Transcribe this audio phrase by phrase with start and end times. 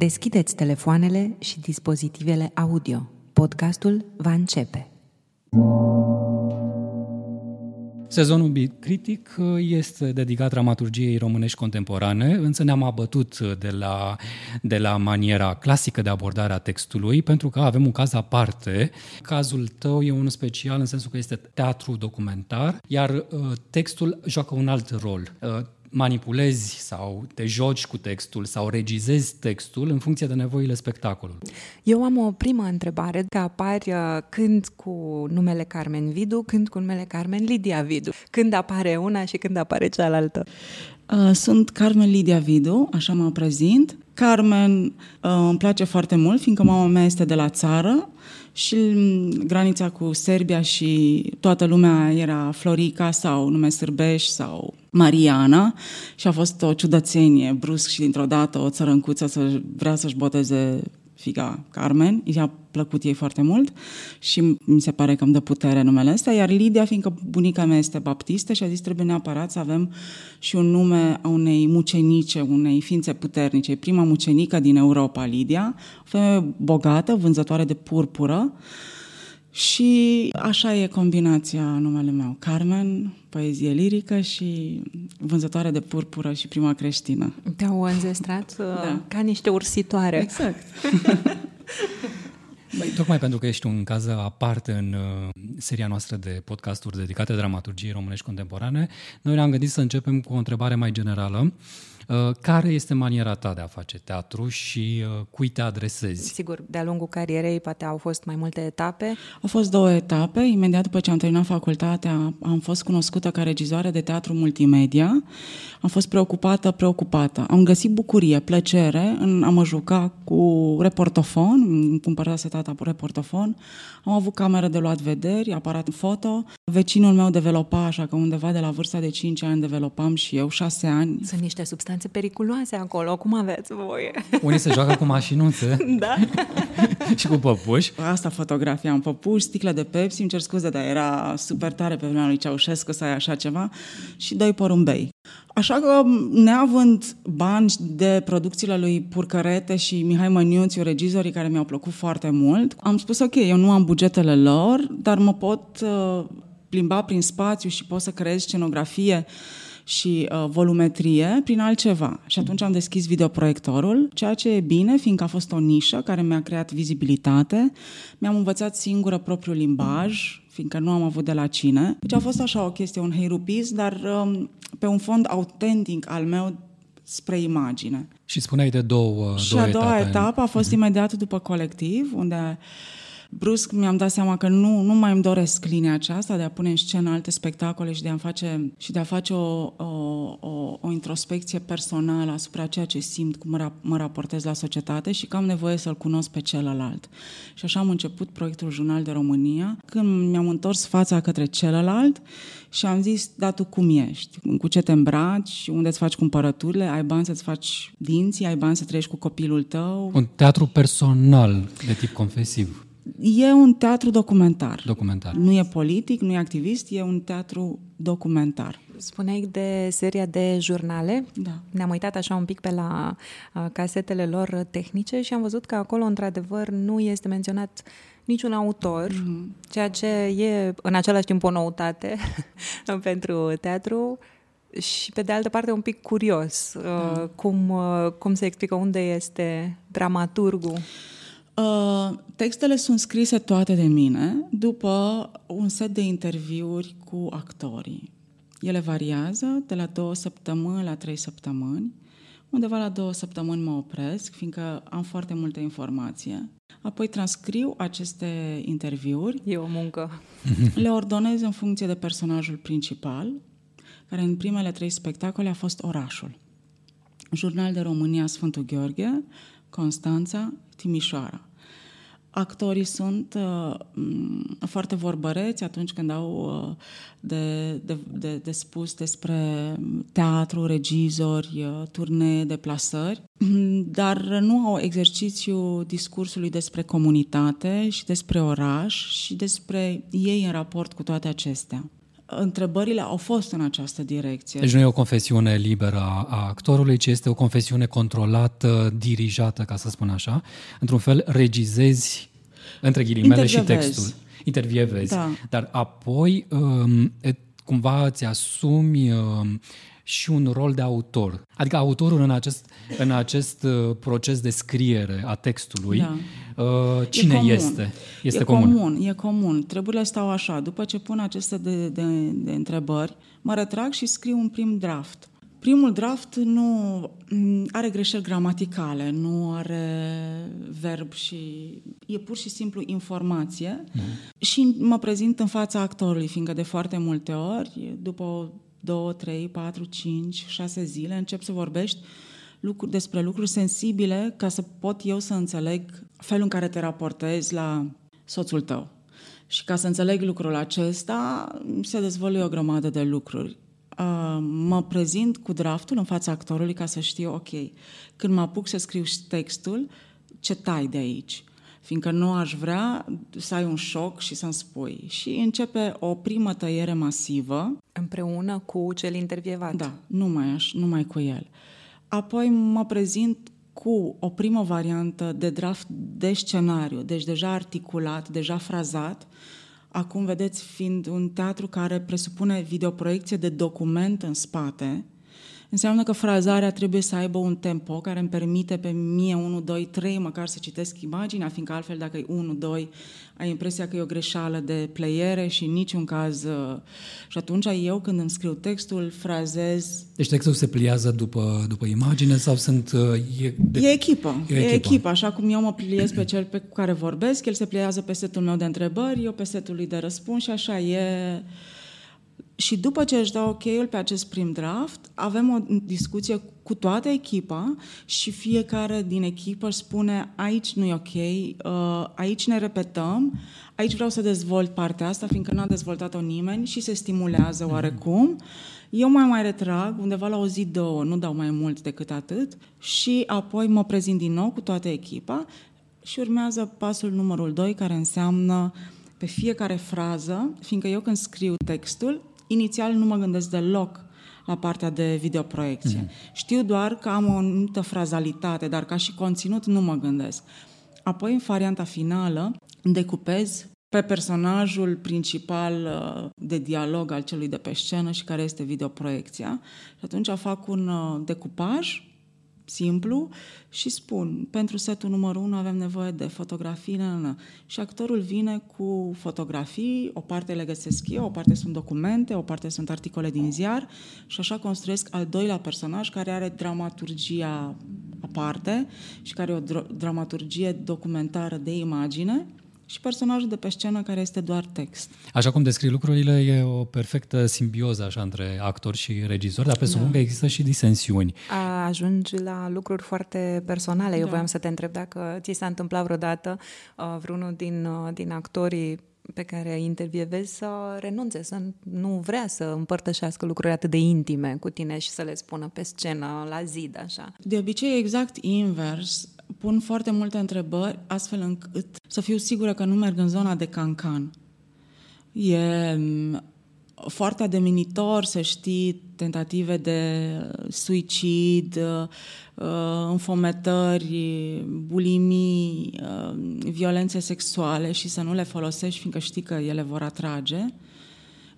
[0.00, 3.10] rugăm, deschideți telefoanele și dispozitivele audio.
[3.32, 4.90] Podcastul va începe.
[8.08, 14.16] Sezonul Bit Critic uh, este dedicat dramaturgiei românești contemporane, însă ne-am abătut de la,
[14.62, 18.90] de la maniera clasică de abordare a textului, pentru că avem un caz aparte.
[19.22, 24.54] Cazul tău e unul special în sensul că este teatru documentar, iar uh, textul joacă
[24.54, 25.32] un alt rol.
[25.92, 31.40] Uh, manipulezi sau te joci cu textul sau regizezi textul în funcție de nevoile spectacolului.
[31.82, 36.78] Eu am o primă întrebare, că apari uh, când cu numele Carmen Vidu, când cu
[36.78, 40.44] numele Carmen Lidia Vidu, când apare una și când apare cealaltă.
[41.10, 43.96] Uh, sunt Carmen Lidia Vidu, așa mă prezint.
[44.14, 48.08] Carmen uh, îmi place foarte mult, fiindcă mama mea este de la țară
[48.52, 48.76] și
[49.46, 55.74] granița cu Serbia și toată lumea era Florica sau nume sârbeș sau Mariana
[56.14, 60.82] și a fost o ciudățenie brusc și dintr-o dată o țărâncuță să vrea să-și boteze
[61.20, 63.72] figa Carmen, i-a plăcut ei foarte mult
[64.18, 67.78] și mi se pare că îmi dă putere numele ăsta, iar Lidia, fiindcă bunica mea
[67.78, 69.92] este baptistă și a zis trebuie neapărat să avem
[70.38, 76.04] și un nume a unei mucenice, unei ființe puternice, prima mucenică din Europa, Lidia, o
[76.04, 78.52] femeie bogată, vânzătoare de purpură,
[79.50, 82.36] și așa e combinația numele meu.
[82.38, 84.80] Carmen, poezie lirică și
[85.18, 87.34] vânzătoare de purpură și prima creștină.
[87.56, 88.64] Te-au înzestrat da.
[88.64, 90.20] Uh, ca niște ursitoare.
[90.20, 90.62] Exact.
[92.78, 95.28] Băi, tocmai pentru că ești un caz aparte în uh,
[95.58, 98.88] seria noastră de podcasturi dedicate dramaturgiei românești contemporane,
[99.22, 101.52] noi ne-am gândit să începem cu o întrebare mai generală.
[102.08, 106.32] Uh, care este maniera ta de a face teatru și uh, cui te adresezi?
[106.32, 109.14] Sigur, de-a lungul carierei poate au fost mai multe etape.
[109.42, 110.40] Au fost două etape.
[110.40, 115.22] Imediat după ce am terminat facultatea, am fost cunoscută ca regizoare de teatru multimedia.
[115.80, 117.46] Am fost preocupată, preocupată.
[117.50, 123.56] Am găsit bucurie, plăcere în a mă juca cu reportofon, îmi cumpărase tata reportofon.
[124.04, 126.44] Am avut cameră de luat vederi, aparat foto.
[126.64, 130.48] Vecinul meu developa, așa că undeva de la vârsta de 5 ani developam și eu,
[130.48, 131.18] 6 ani.
[131.24, 133.16] Sunt niște substanțe substanțe periculoase acolo.
[133.16, 134.10] Cum aveți voi?
[134.42, 135.76] Unii se joacă cu mașinuțe.
[135.98, 136.16] Da.
[137.16, 137.92] și cu păpuși.
[138.10, 142.06] Asta fotografia în păpuși, sticlă de Pepsi, îmi cer scuze, dar era super tare pe
[142.06, 143.70] vremea lui Ceaușescu să ai așa ceva.
[144.16, 145.08] Și doi porumbei.
[145.54, 151.92] Așa că, neavând bani de producțiile lui Purcărete și Mihai Măniuțiu, regizorii care mi-au plăcut
[151.92, 156.24] foarte mult, am spus, ok, eu nu am bugetele lor, dar mă pot uh,
[156.68, 159.26] plimba prin spațiu și pot să creez scenografie
[159.90, 162.20] și uh, volumetrie prin altceva.
[162.26, 166.22] Și atunci am deschis videoproiectorul, ceea ce e bine, fiindcă a fost o nișă care
[166.22, 167.72] mi-a creat vizibilitate.
[168.18, 171.96] Mi-am învățat singură propriul limbaj, fiindcă nu am avut de la cine.
[172.00, 176.24] Deci a fost așa o chestie, un heirupis, dar um, pe un fond autentic al
[176.24, 176.56] meu
[177.02, 178.08] spre imagine.
[178.24, 180.08] Și spuneai de două, și două a doua etape.
[180.08, 180.74] etapă a fost uh-huh.
[180.74, 182.58] imediat după colectiv, unde
[183.30, 186.70] brusc mi-am dat seama că nu, nu mai îmi doresc linia aceasta de a pune
[186.70, 189.84] în scenă alte spectacole și de a face, și de a face o, o,
[190.40, 195.26] o, o introspecție personală asupra ceea ce simt, cum mă, mă raportez la societate și
[195.26, 197.08] că am nevoie să-l cunosc pe celălalt.
[197.54, 202.22] Și așa am început proiectul Jurnal de România, când mi-am întors fața către celălalt
[202.70, 204.38] și am zis, da, tu cum ești?
[204.58, 205.68] Cu ce te îmbraci?
[205.72, 206.84] Unde îți faci cumpărăturile?
[206.84, 208.46] Ai bani să-ți faci dinții?
[208.46, 210.10] Ai bani să trăiești cu copilul tău?
[210.14, 212.84] Un teatru personal de tip confesiv.
[213.18, 214.82] E un teatru documentar.
[214.86, 215.32] Documentar.
[215.34, 218.80] Nu e politic, nu e activist, e un teatru documentar.
[218.96, 221.24] Spuneai de seria de jurnale.
[221.34, 221.60] Da.
[221.70, 223.16] Ne-am uitat așa un pic pe la
[223.54, 227.82] uh, casetele lor tehnice și am văzut că acolo, într-adevăr, nu este menționat
[228.24, 229.70] niciun autor, mm-hmm.
[229.70, 232.16] ceea ce e în același timp o noutate
[233.02, 234.18] pentru teatru
[234.78, 237.12] și pe de altă parte un pic curios da.
[237.16, 240.78] uh, cum, uh, cum se explică unde este dramaturgul.
[241.60, 248.10] Uh, textele sunt scrise toate de mine după un set de interviuri cu actorii.
[248.60, 251.94] Ele variază de la două săptămâni la trei săptămâni.
[252.50, 256.48] Undeva la două săptămâni mă opresc, fiindcă am foarte multă informație.
[256.82, 259.42] Apoi transcriu aceste interviuri.
[259.44, 260.22] E o muncă.
[260.74, 263.32] Le ordonez în funcție de personajul principal,
[264.08, 266.38] care în primele trei spectacole a fost orașul.
[267.32, 269.24] Jurnal de România Sfântul Gheorghe,
[269.68, 271.49] Constanța, Timișoara.
[272.30, 273.74] Actorii sunt uh,
[274.66, 276.76] foarte vorbăreți atunci când au uh,
[277.20, 279.76] de, de, de, de spus despre
[280.12, 283.22] teatru, regizori, uh, turnee, deplasări,
[284.00, 290.92] dar nu au exercițiu discursului despre comunitate și despre oraș și despre ei în raport
[290.92, 291.90] cu toate acestea.
[292.36, 294.60] Întrebările au fost în această direcție.
[294.60, 295.98] Deci nu e o confesiune liberă
[296.28, 300.42] a actorului, ci este o confesiune controlată, dirijată, ca să spun așa.
[300.80, 302.30] Într-un fel, regizezi,
[302.80, 304.12] între ghilimele, și textul.
[304.44, 305.14] Intervievezi.
[305.14, 305.28] Da.
[305.48, 307.12] Dar apoi, um,
[307.64, 309.60] cumva îți asumi um,
[310.02, 311.42] și un rol de autor.
[311.56, 312.66] Adică autorul în acest,
[312.98, 316.16] în acest uh, proces de scriere a textului, da.
[316.60, 317.92] Uh, cine e este?
[318.22, 318.72] Este e comun.
[318.72, 318.98] comun.
[319.02, 319.64] E comun.
[319.66, 320.60] Treburile stau așa.
[320.60, 325.28] După ce pun aceste de, de, de întrebări, mă retrag și scriu un prim draft.
[325.58, 330.14] Primul draft nu mm, are greșeli gramaticale, nu are
[330.80, 331.36] verb și
[332.06, 333.84] e pur și simplu informație.
[333.92, 334.00] Mm.
[334.38, 339.84] Și mă prezint în fața actorului, fiindcă de foarte multe ori, după două, trei, patru,
[339.84, 341.98] cinci, șase zile, încep să vorbești
[342.60, 347.54] lucruri, despre lucruri sensibile ca să pot eu să înțeleg felul în care te raportezi
[347.54, 347.86] la
[348.24, 348.88] soțul tău.
[349.46, 351.48] Și ca să înțeleg lucrul acesta,
[351.82, 353.58] se dezvăluie o grămadă de lucruri.
[353.98, 357.48] Uh, mă prezint cu draftul în fața actorului ca să știu, ok,
[358.16, 359.88] când mă apuc să scriu textul,
[360.40, 361.44] ce tai de aici?
[361.80, 363.06] Fiindcă nu aș vrea
[363.36, 365.04] să ai un șoc și să-mi spui.
[365.08, 367.76] Și începe o primă tăiere masivă.
[367.92, 369.74] Împreună cu cel intervievat.
[369.74, 371.46] Da, numai, aș, numai cu el.
[372.08, 373.50] Apoi mă prezint
[373.82, 379.26] cu o primă variantă de draft de scenariu, deci deja articulat, deja frazat,
[379.88, 385.04] acum vedeți fiind un teatru care presupune videoproiecție de document în spate,
[385.70, 389.88] înseamnă că frazarea trebuie să aibă un tempo care îmi permite pe mie 1, 2,
[389.90, 392.88] 3 măcar să citesc imaginea, fiindcă altfel dacă e 1, 2,
[393.36, 396.44] ai impresia că e o greșeală de pleiere și în niciun caz...
[396.44, 396.76] Uh,
[397.28, 400.04] și atunci eu când îmi scriu textul frazez...
[400.16, 402.92] Deci textul se pliază după, după imagine sau sunt...
[402.92, 403.80] Uh, e, de...
[403.80, 404.44] e echipă.
[404.48, 405.08] E, e echipă.
[405.08, 408.42] Așa cum eu mă pliez pe cel pe care vorbesc, el se pliază pe setul
[408.42, 411.42] meu de întrebări, eu pe setul lui de răspuns și așa e...
[412.60, 417.08] Și după ce își dau ok-ul pe acest prim draft, avem o discuție cu toată
[417.08, 423.38] echipa și fiecare din echipă își spune aici nu e ok, uh, aici ne repetăm,
[423.74, 427.72] aici vreau să dezvolt partea asta, fiindcă nu a dezvoltat-o nimeni și se stimulează mhm.
[427.72, 428.36] oarecum.
[428.90, 432.56] Eu mai mai retrag, undeva la o zi, două, nu dau mai mult decât atât
[432.78, 435.46] și apoi mă prezint din nou cu toată echipa
[436.02, 438.72] și urmează pasul numărul 2, care înseamnă
[439.16, 442.20] pe fiecare frază, fiindcă eu când scriu textul,
[442.52, 444.04] inițial nu mă gândesc deloc
[444.46, 446.04] la partea de videoproiecție.
[446.04, 446.32] Mm-hmm.
[446.32, 450.42] Știu doar că am o anumită frazalitate, dar ca și conținut nu mă gândesc.
[451.02, 457.74] Apoi, în varianta finală, decupez pe personajul principal uh, de dialog al celui de pe
[457.74, 459.60] scenă și care este videoproiecția.
[459.98, 462.09] Și atunci fac un uh, decupaj
[462.70, 463.28] simplu
[463.70, 467.36] și spun, pentru setul numărul 1 avem nevoie de fotografii, na, na.
[467.66, 472.42] și actorul vine cu fotografii, o parte le găsesc eu, o parte sunt documente, o
[472.42, 473.88] parte sunt articole din ziar
[474.26, 477.76] și așa construiesc al doilea personaj care are dramaturgia
[478.20, 478.86] aparte
[479.22, 482.46] și care are o dramaturgie documentară de imagine
[482.90, 485.10] și personajul de pe scenă care este doar text.
[485.32, 490.06] Așa cum descrii lucrurile, e o perfectă simbioză așa între actor și regizor, dar presupun
[490.06, 490.12] da.
[490.12, 491.34] că există și disensiuni.
[491.50, 494.16] A, ajungi la lucruri foarte personale.
[494.16, 494.28] Eu da.
[494.28, 496.58] voiam să te întreb dacă ți s-a întâmplat vreodată
[496.96, 498.98] uh, vreunul din, uh, din actorii
[499.34, 504.70] pe care intervievezi să renunțe, să nu vrea să împărtășească lucruri atât de intime cu
[504.70, 507.32] tine și să le spună pe scenă, la zid, așa.
[507.38, 509.28] De obicei exact invers
[509.58, 513.66] pun foarte multe întrebări astfel încât să fiu sigură că nu merg în zona de
[513.66, 514.30] cancan.
[515.32, 516.42] E mm,
[517.08, 520.30] foarte ademinitor să știi tentative de
[520.68, 522.08] suicid, uh,
[523.10, 526.34] înfometări, bulimii, uh,
[526.70, 530.64] violențe sexuale și să nu le folosești fiindcă știi că ele vor atrage.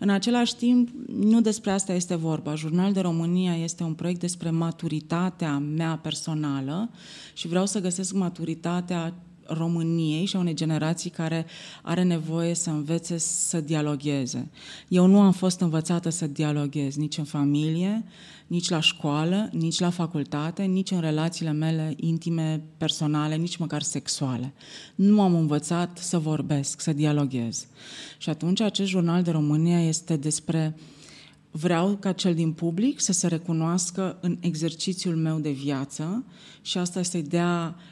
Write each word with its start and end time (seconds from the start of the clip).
În 0.03 0.09
același 0.09 0.57
timp, 0.57 0.89
nu 1.07 1.41
despre 1.41 1.71
asta 1.71 1.93
este 1.93 2.15
vorba. 2.15 2.55
Jurnal 2.55 2.93
de 2.93 3.01
România 3.01 3.57
este 3.57 3.83
un 3.83 3.95
proiect 3.95 4.21
despre 4.21 4.51
maturitatea 4.51 5.59
mea 5.59 5.99
personală 6.03 6.91
și 7.33 7.49
vreau 7.49 7.67
să 7.67 7.81
găsesc 7.81 8.13
maturitatea 8.13 9.15
României 9.53 10.25
și 10.25 10.37
a 10.37 10.39
unei 10.39 10.55
generații 10.55 11.11
care 11.11 11.47
are 11.83 12.03
nevoie 12.03 12.55
să 12.55 12.71
învețe 12.71 13.19
să 13.19 13.61
dialogueze. 13.61 14.51
Eu 14.89 15.07
nu 15.07 15.21
am 15.21 15.33
fost 15.33 15.61
învățată 15.61 16.09
să 16.09 16.27
dialoghez 16.27 16.97
nici 16.97 17.19
în 17.19 17.25
familie, 17.25 18.05
nici 18.47 18.69
la 18.69 18.81
școală, 18.81 19.49
nici 19.53 19.79
la 19.79 19.91
facultate, 19.91 20.63
nici 20.63 20.91
în 20.91 21.01
relațiile 21.01 21.53
mele 21.53 21.95
intime, 21.97 22.63
personale, 22.77 23.37
nici 23.37 23.57
măcar 23.57 23.83
sexuale. 23.83 24.53
Nu 24.95 25.23
am 25.23 25.35
învățat 25.35 25.99
să 25.99 26.19
vorbesc, 26.19 26.81
să 26.81 26.93
dialoghez. 26.93 27.67
Și 28.19 28.29
atunci 28.29 28.61
acest 28.61 28.89
jurnal 28.89 29.23
de 29.23 29.31
România 29.31 29.87
este 29.87 30.17
despre 30.17 30.77
vreau 31.51 31.97
ca 31.97 32.13
cel 32.13 32.35
din 32.35 32.53
public 32.53 33.01
să 33.01 33.13
se 33.13 33.27
recunoască 33.27 34.19
în 34.21 34.37
exercițiul 34.41 35.17
meu 35.17 35.39
de 35.39 35.51
viață 35.51 36.25
și 36.63 36.79
asta 36.79 37.03
să-i 37.03 37.23
dea 37.23 37.67
Ehm, 37.67 37.92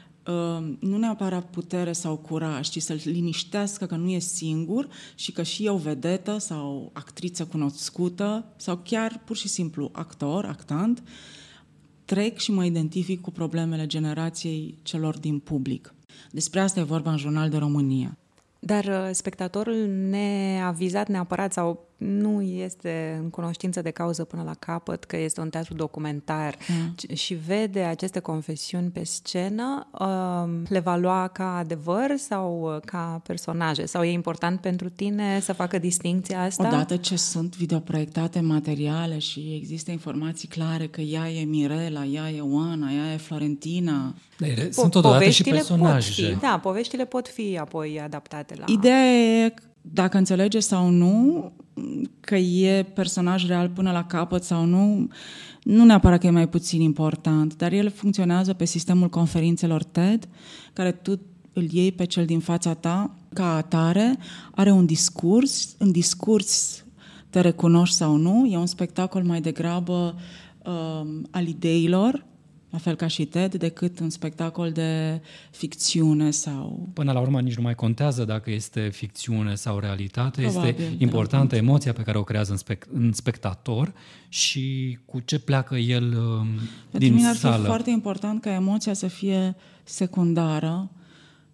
nu 0.79 0.97
neapărat 0.97 1.45
putere 1.45 1.91
sau 1.91 2.17
curaj, 2.17 2.67
ci 2.67 2.81
să-l 2.81 2.99
liniștească 3.03 3.85
că 3.85 3.95
nu 3.95 4.09
e 4.09 4.19
singur 4.19 4.87
și 5.15 5.31
că 5.31 5.43
și 5.43 5.65
eu 5.65 5.75
vedetă 5.75 6.37
sau 6.37 6.89
actriță 6.93 7.45
cunoscută 7.45 8.45
sau 8.55 8.79
chiar 8.83 9.21
pur 9.25 9.35
și 9.35 9.47
simplu 9.47 9.89
actor, 9.93 10.45
actant, 10.45 11.03
trec 12.05 12.37
și 12.37 12.51
mă 12.51 12.65
identific 12.65 13.21
cu 13.21 13.31
problemele 13.31 13.85
generației 13.85 14.77
celor 14.81 15.17
din 15.17 15.39
public. 15.39 15.93
Despre 16.31 16.59
asta 16.59 16.79
e 16.79 16.83
vorba 16.83 17.11
în 17.11 17.17
Jurnal 17.17 17.49
de 17.49 17.57
România. 17.57 18.17
Dar 18.59 18.85
uh, 18.85 19.09
spectatorul 19.11 19.87
neavizat 20.09 21.07
neapărat 21.07 21.53
sau 21.53 21.90
nu 22.01 22.41
este 22.41 23.19
în 23.21 23.29
cunoștință 23.29 23.81
de 23.81 23.89
cauză 23.89 24.23
până 24.23 24.43
la 24.43 24.53
capăt 24.59 25.03
că 25.03 25.17
este 25.17 25.41
un 25.41 25.49
teatru 25.49 25.73
documentar 25.73 26.57
mm. 26.67 27.15
și 27.15 27.33
vede 27.33 27.79
aceste 27.79 28.19
confesiuni 28.19 28.89
pe 28.89 29.03
scenă, 29.03 29.87
um, 29.99 30.63
le 30.69 30.79
va 30.79 30.95
lua 30.95 31.27
ca 31.27 31.57
adevăr 31.57 32.15
sau 32.17 32.73
uh, 32.75 32.81
ca 32.85 33.21
personaje? 33.25 33.85
Sau 33.85 34.03
e 34.03 34.11
important 34.11 34.59
pentru 34.59 34.89
tine 34.89 35.39
să 35.39 35.53
facă 35.53 35.77
distinția 35.77 36.41
asta? 36.41 36.67
Odată 36.67 36.97
ce 36.97 37.15
sunt 37.15 37.55
videoproiectate 37.55 38.39
materiale 38.39 39.17
și 39.17 39.53
există 39.55 39.91
informații 39.91 40.47
clare 40.47 40.87
că 40.87 41.01
ea 41.01 41.29
e 41.29 41.43
Mirela, 41.43 42.05
ea 42.05 42.29
e 42.29 42.41
Oana, 42.41 42.91
ea 42.91 43.13
e 43.13 43.17
Florentina. 43.17 44.13
De, 44.37 44.69
sunt 44.71 44.91
totodată 44.91 45.29
și 45.29 45.43
personaje. 45.43 46.21
Pot 46.21 46.33
fi, 46.33 46.39
da, 46.39 46.59
poveștile 46.61 47.05
pot 47.05 47.27
fi 47.27 47.57
apoi 47.57 47.99
adaptate 48.03 48.55
la... 48.57 48.65
Ideea 48.67 49.43
e 49.45 49.53
dacă 49.81 50.17
înțelege 50.17 50.59
sau 50.59 50.89
nu 50.89 51.51
că 52.31 52.37
e 52.37 52.83
personaj 52.83 53.45
real 53.47 53.69
până 53.69 53.91
la 53.91 54.03
capăt 54.03 54.43
sau 54.43 54.65
nu, 54.65 55.07
nu 55.63 55.83
neapărat 55.83 56.19
că 56.19 56.27
e 56.27 56.29
mai 56.29 56.47
puțin 56.47 56.81
important, 56.81 57.55
dar 57.55 57.71
el 57.71 57.89
funcționează 57.89 58.53
pe 58.53 58.65
sistemul 58.65 59.09
conferințelor 59.09 59.83
TED, 59.83 60.27
care 60.73 60.91
tu 60.91 61.19
îl 61.53 61.71
iei 61.71 61.91
pe 61.91 62.05
cel 62.05 62.25
din 62.25 62.39
fața 62.39 62.73
ta 62.73 63.15
ca 63.33 63.55
atare, 63.55 64.17
are 64.51 64.71
un 64.71 64.85
discurs, 64.85 65.75
în 65.77 65.91
discurs 65.91 66.85
te 67.29 67.39
recunoști 67.39 67.95
sau 67.95 68.15
nu, 68.15 68.45
e 68.45 68.57
un 68.57 68.65
spectacol 68.65 69.23
mai 69.23 69.41
degrabă 69.41 70.15
uh, 70.65 71.07
al 71.31 71.47
ideilor, 71.47 72.25
la 72.71 72.77
fel 72.77 72.95
ca 72.95 73.07
și 73.07 73.25
TED, 73.25 73.55
decât 73.55 73.99
un 73.99 74.09
spectacol 74.09 74.71
de 74.71 75.21
ficțiune 75.51 76.31
sau... 76.31 76.89
Până 76.93 77.11
la 77.11 77.19
urmă 77.19 77.41
nici 77.41 77.55
nu 77.55 77.61
mai 77.61 77.75
contează 77.75 78.25
dacă 78.25 78.51
este 78.51 78.89
ficțiune 78.89 79.55
sau 79.55 79.79
realitate, 79.79 80.41
Probabil, 80.41 80.69
este 80.69 80.95
importantă 80.97 81.55
emoția 81.55 81.93
pe 81.93 82.01
care 82.01 82.17
o 82.17 82.23
creează 82.23 82.51
în, 82.51 82.57
spect- 82.57 82.89
în 82.93 83.13
spectator 83.13 83.93
și 84.29 84.97
cu 85.05 85.19
ce 85.19 85.39
pleacă 85.39 85.75
el 85.75 86.07
uh, 86.07 86.47
Pentru 86.91 87.09
din 87.09 87.13
mine 87.13 87.27
ar 87.27 87.35
sală. 87.35 87.57
fi 87.57 87.65
foarte 87.65 87.89
important 87.89 88.41
ca 88.41 88.53
emoția 88.53 88.93
să 88.93 89.07
fie 89.07 89.55
secundară, 89.83 90.89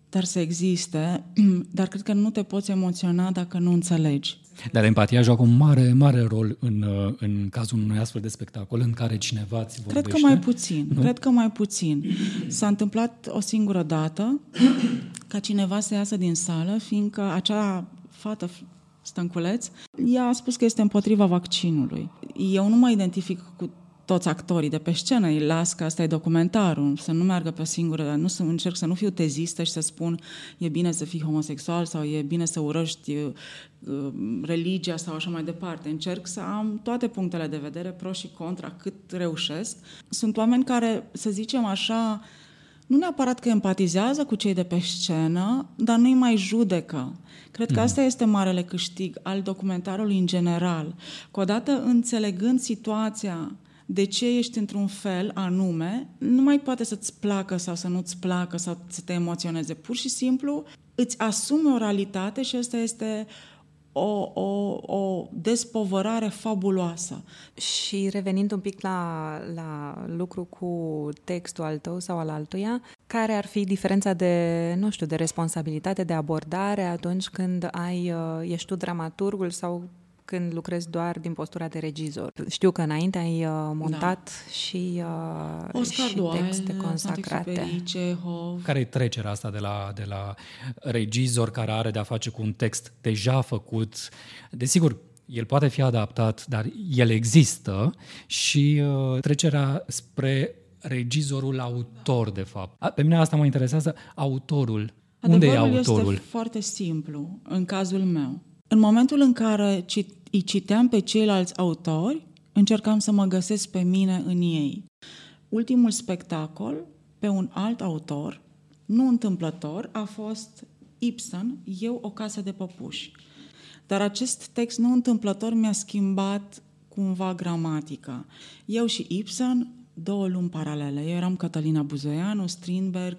dar 0.09 0.23
să 0.23 0.39
existe, 0.39 1.23
dar 1.77 1.87
cred 1.87 2.01
că 2.01 2.13
nu 2.13 2.29
te 2.29 2.43
poți 2.43 2.71
emoționa 2.71 3.31
dacă 3.31 3.57
nu 3.57 3.71
înțelegi. 3.71 4.37
Dar 4.71 4.83
empatia 4.83 5.21
joacă 5.21 5.41
un 5.41 5.57
mare, 5.57 5.93
mare 5.93 6.21
rol 6.21 6.57
în, 6.59 6.81
uh, 6.81 7.13
în 7.19 7.47
cazul 7.49 7.79
unui 7.79 7.97
astfel 7.97 8.21
de 8.21 8.27
spectacol 8.27 8.79
în 8.79 8.91
care 8.91 9.17
cineva 9.17 9.63
ți 9.63 9.81
vorbește. 9.81 10.09
Cred 10.09 10.21
că 10.21 10.27
mai 10.27 10.39
puțin, 10.39 10.87
nu? 10.93 11.01
cred 11.01 11.19
că 11.19 11.29
mai 11.29 11.51
puțin. 11.51 12.05
S-a 12.47 12.67
întâmplat 12.67 13.27
o 13.31 13.39
singură 13.39 13.83
dată 13.83 14.39
ca 15.27 15.39
cineva 15.39 15.79
să 15.79 15.93
iasă 15.93 16.17
din 16.17 16.35
sală, 16.35 16.77
fiindcă 16.77 17.31
acea 17.31 17.87
fată 18.09 18.49
stânculeț, 19.01 19.69
ea 20.05 20.23
a 20.23 20.31
spus 20.31 20.55
că 20.55 20.65
este 20.65 20.81
împotriva 20.81 21.25
vaccinului. 21.25 22.09
Eu 22.51 22.69
nu 22.69 22.75
mă 22.75 22.89
identific 22.89 23.39
cu 23.55 23.69
toți 24.07 24.27
actorii 24.27 24.69
de 24.69 24.77
pe 24.77 24.91
scenă, 24.91 25.27
îi 25.27 25.39
las 25.39 25.73
că 25.73 25.83
asta 25.83 26.03
e 26.03 26.07
documentarul, 26.07 26.97
să 26.97 27.11
nu 27.11 27.23
meargă 27.23 27.51
pe 27.51 27.61
o 27.61 27.63
singură, 27.63 28.15
nu 28.15 28.27
să 28.27 28.43
încerc 28.43 28.75
să 28.75 28.85
nu 28.85 28.93
fiu 28.93 29.09
tezistă 29.09 29.63
și 29.63 29.71
să 29.71 29.79
spun 29.79 30.19
e 30.57 30.67
bine 30.69 30.91
să 30.91 31.05
fii 31.05 31.21
homosexual 31.21 31.85
sau 31.85 32.03
e 32.03 32.21
bine 32.21 32.45
să 32.45 32.59
urăști 32.59 33.13
uh, 33.13 33.31
religia 34.41 34.97
sau 34.97 35.15
așa 35.15 35.29
mai 35.29 35.43
departe. 35.43 35.89
Încerc 35.89 36.27
să 36.27 36.39
am 36.39 36.79
toate 36.83 37.07
punctele 37.07 37.47
de 37.47 37.57
vedere, 37.57 37.89
pro 37.89 38.11
și 38.11 38.29
contra, 38.37 38.71
cât 38.77 38.93
reușesc. 39.11 39.77
Sunt 40.09 40.37
oameni 40.37 40.63
care, 40.63 41.07
să 41.11 41.29
zicem 41.29 41.65
așa, 41.65 42.21
nu 42.87 42.97
neapărat 42.97 43.39
că 43.39 43.49
empatizează 43.49 44.25
cu 44.25 44.35
cei 44.35 44.53
de 44.53 44.63
pe 44.63 44.79
scenă, 44.79 45.69
dar 45.75 45.97
nu-i 45.97 46.13
mai 46.13 46.37
judecă. 46.37 47.15
Cred 47.51 47.67
că 47.67 47.79
mm. 47.79 47.85
asta 47.85 48.01
este 48.01 48.25
marele 48.25 48.63
câștig 48.63 49.17
al 49.23 49.41
documentarului 49.41 50.17
în 50.17 50.25
general. 50.25 50.95
Că 51.31 51.39
odată 51.39 51.81
înțelegând 51.85 52.59
situația 52.59 53.51
de 53.89 54.03
ce 54.03 54.37
ești 54.37 54.57
într-un 54.57 54.87
fel 54.87 55.31
anume, 55.33 56.07
nu 56.17 56.41
mai 56.41 56.59
poate 56.59 56.83
să-ți 56.83 57.19
placă 57.19 57.57
sau 57.57 57.75
să 57.75 57.87
nu-ți 57.87 58.17
placă 58.17 58.57
sau 58.57 58.77
să 58.87 59.01
te 59.01 59.13
emoționeze. 59.13 59.73
Pur 59.73 59.95
și 59.95 60.09
simplu 60.09 60.63
îți 60.95 61.19
asumi 61.19 61.73
o 61.73 61.77
realitate 61.77 62.41
și 62.41 62.55
asta 62.55 62.77
este 62.77 63.27
o, 63.91 64.31
o, 64.33 64.79
o 64.95 65.27
despovărare 65.31 66.27
fabuloasă. 66.27 67.23
Și 67.53 68.09
revenind 68.09 68.51
un 68.51 68.59
pic 68.59 68.81
la, 68.81 69.39
la 69.53 70.03
lucru 70.07 70.43
cu 70.43 71.09
textul 71.23 71.63
al 71.63 71.77
tău 71.77 71.99
sau 71.99 72.17
al 72.17 72.29
altuia, 72.29 72.81
care 73.07 73.33
ar 73.33 73.45
fi 73.45 73.63
diferența 73.63 74.13
de, 74.13 74.75
nu 74.79 74.89
știu, 74.89 75.05
de 75.05 75.15
responsabilitate, 75.15 76.03
de 76.03 76.13
abordare 76.13 76.83
atunci 76.83 77.27
când 77.27 77.67
ai, 77.71 78.11
uh, 78.11 78.51
ești 78.51 78.67
tu 78.67 78.75
dramaturgul 78.75 79.49
sau 79.49 79.83
când 80.27 80.53
lucrezi 80.53 80.89
doar 80.89 81.19
din 81.19 81.33
postura 81.33 81.67
de 81.67 81.79
regizor. 81.79 82.33
Știu 82.49 82.71
că 82.71 82.81
înainte 82.81 83.17
ai 83.17 83.45
uh, 83.45 83.51
montat 83.73 84.23
da. 84.23 84.51
și, 84.51 84.93
uh, 84.95 85.69
Oscar 85.71 86.07
și 86.07 86.15
Doyle, 86.15 86.41
texte 86.41 86.77
consacrate. 86.77 87.83
Care 88.63 88.79
e 88.79 88.85
trecerea 88.85 89.31
asta 89.31 89.49
de 89.49 89.57
la, 89.57 89.91
de 89.95 90.05
la 90.07 90.33
regizor 90.75 91.51
care 91.51 91.71
are 91.71 91.91
de-a 91.91 92.03
face 92.03 92.29
cu 92.29 92.41
un 92.41 92.53
text 92.53 92.93
deja 93.01 93.41
făcut? 93.41 94.09
Desigur, 94.51 94.97
el 95.25 95.45
poate 95.45 95.67
fi 95.67 95.81
adaptat, 95.81 96.45
dar 96.45 96.65
el 96.89 97.09
există 97.09 97.93
și 98.25 98.81
uh, 98.83 99.19
trecerea 99.21 99.83
spre 99.87 100.55
regizorul 100.79 101.59
autor, 101.59 102.31
de 102.31 102.41
fapt. 102.43 102.93
Pe 102.95 103.01
mine 103.01 103.17
asta 103.17 103.35
mă 103.35 103.45
interesează, 103.45 103.95
autorul. 104.15 104.93
Adevărul 105.19 105.33
Unde 105.33 105.73
e 105.73 105.77
autorul? 105.77 106.13
este 106.13 106.25
foarte 106.25 106.59
simplu, 106.59 107.39
în 107.43 107.65
cazul 107.65 107.99
meu. 107.99 108.41
În 108.69 108.79
momentul 108.79 109.19
în 109.19 109.33
care 109.33 109.85
îi 110.31 110.41
citeam 110.41 110.89
pe 110.89 110.99
ceilalți 110.99 111.57
autori, 111.57 112.27
încercam 112.53 112.99
să 112.99 113.11
mă 113.11 113.25
găsesc 113.25 113.69
pe 113.69 113.81
mine 113.81 114.23
în 114.25 114.41
ei. 114.41 114.85
Ultimul 115.49 115.91
spectacol, 115.91 116.85
pe 117.19 117.27
un 117.27 117.49
alt 117.53 117.81
autor, 117.81 118.41
nu 118.85 119.07
întâmplător, 119.07 119.89
a 119.93 120.03
fost 120.03 120.65
Ibsen, 120.99 121.57
Eu 121.79 121.99
o 122.01 122.09
casă 122.09 122.41
de 122.41 122.51
păpuși. 122.51 123.11
Dar 123.85 124.01
acest 124.01 124.47
text 124.47 124.77
nu 124.77 124.91
întâmplător 124.91 125.53
mi-a 125.53 125.71
schimbat 125.71 126.61
cumva 126.87 127.33
gramatica. 127.33 128.25
Eu 128.65 128.85
și 128.85 129.05
Ibsen, 129.09 129.67
două 129.93 130.27
lumi 130.27 130.49
paralele. 130.49 131.01
Eu 131.01 131.15
eram 131.15 131.35
Cătălina 131.35 131.81
Buzoianu, 131.81 132.47
Strindberg, 132.47 133.17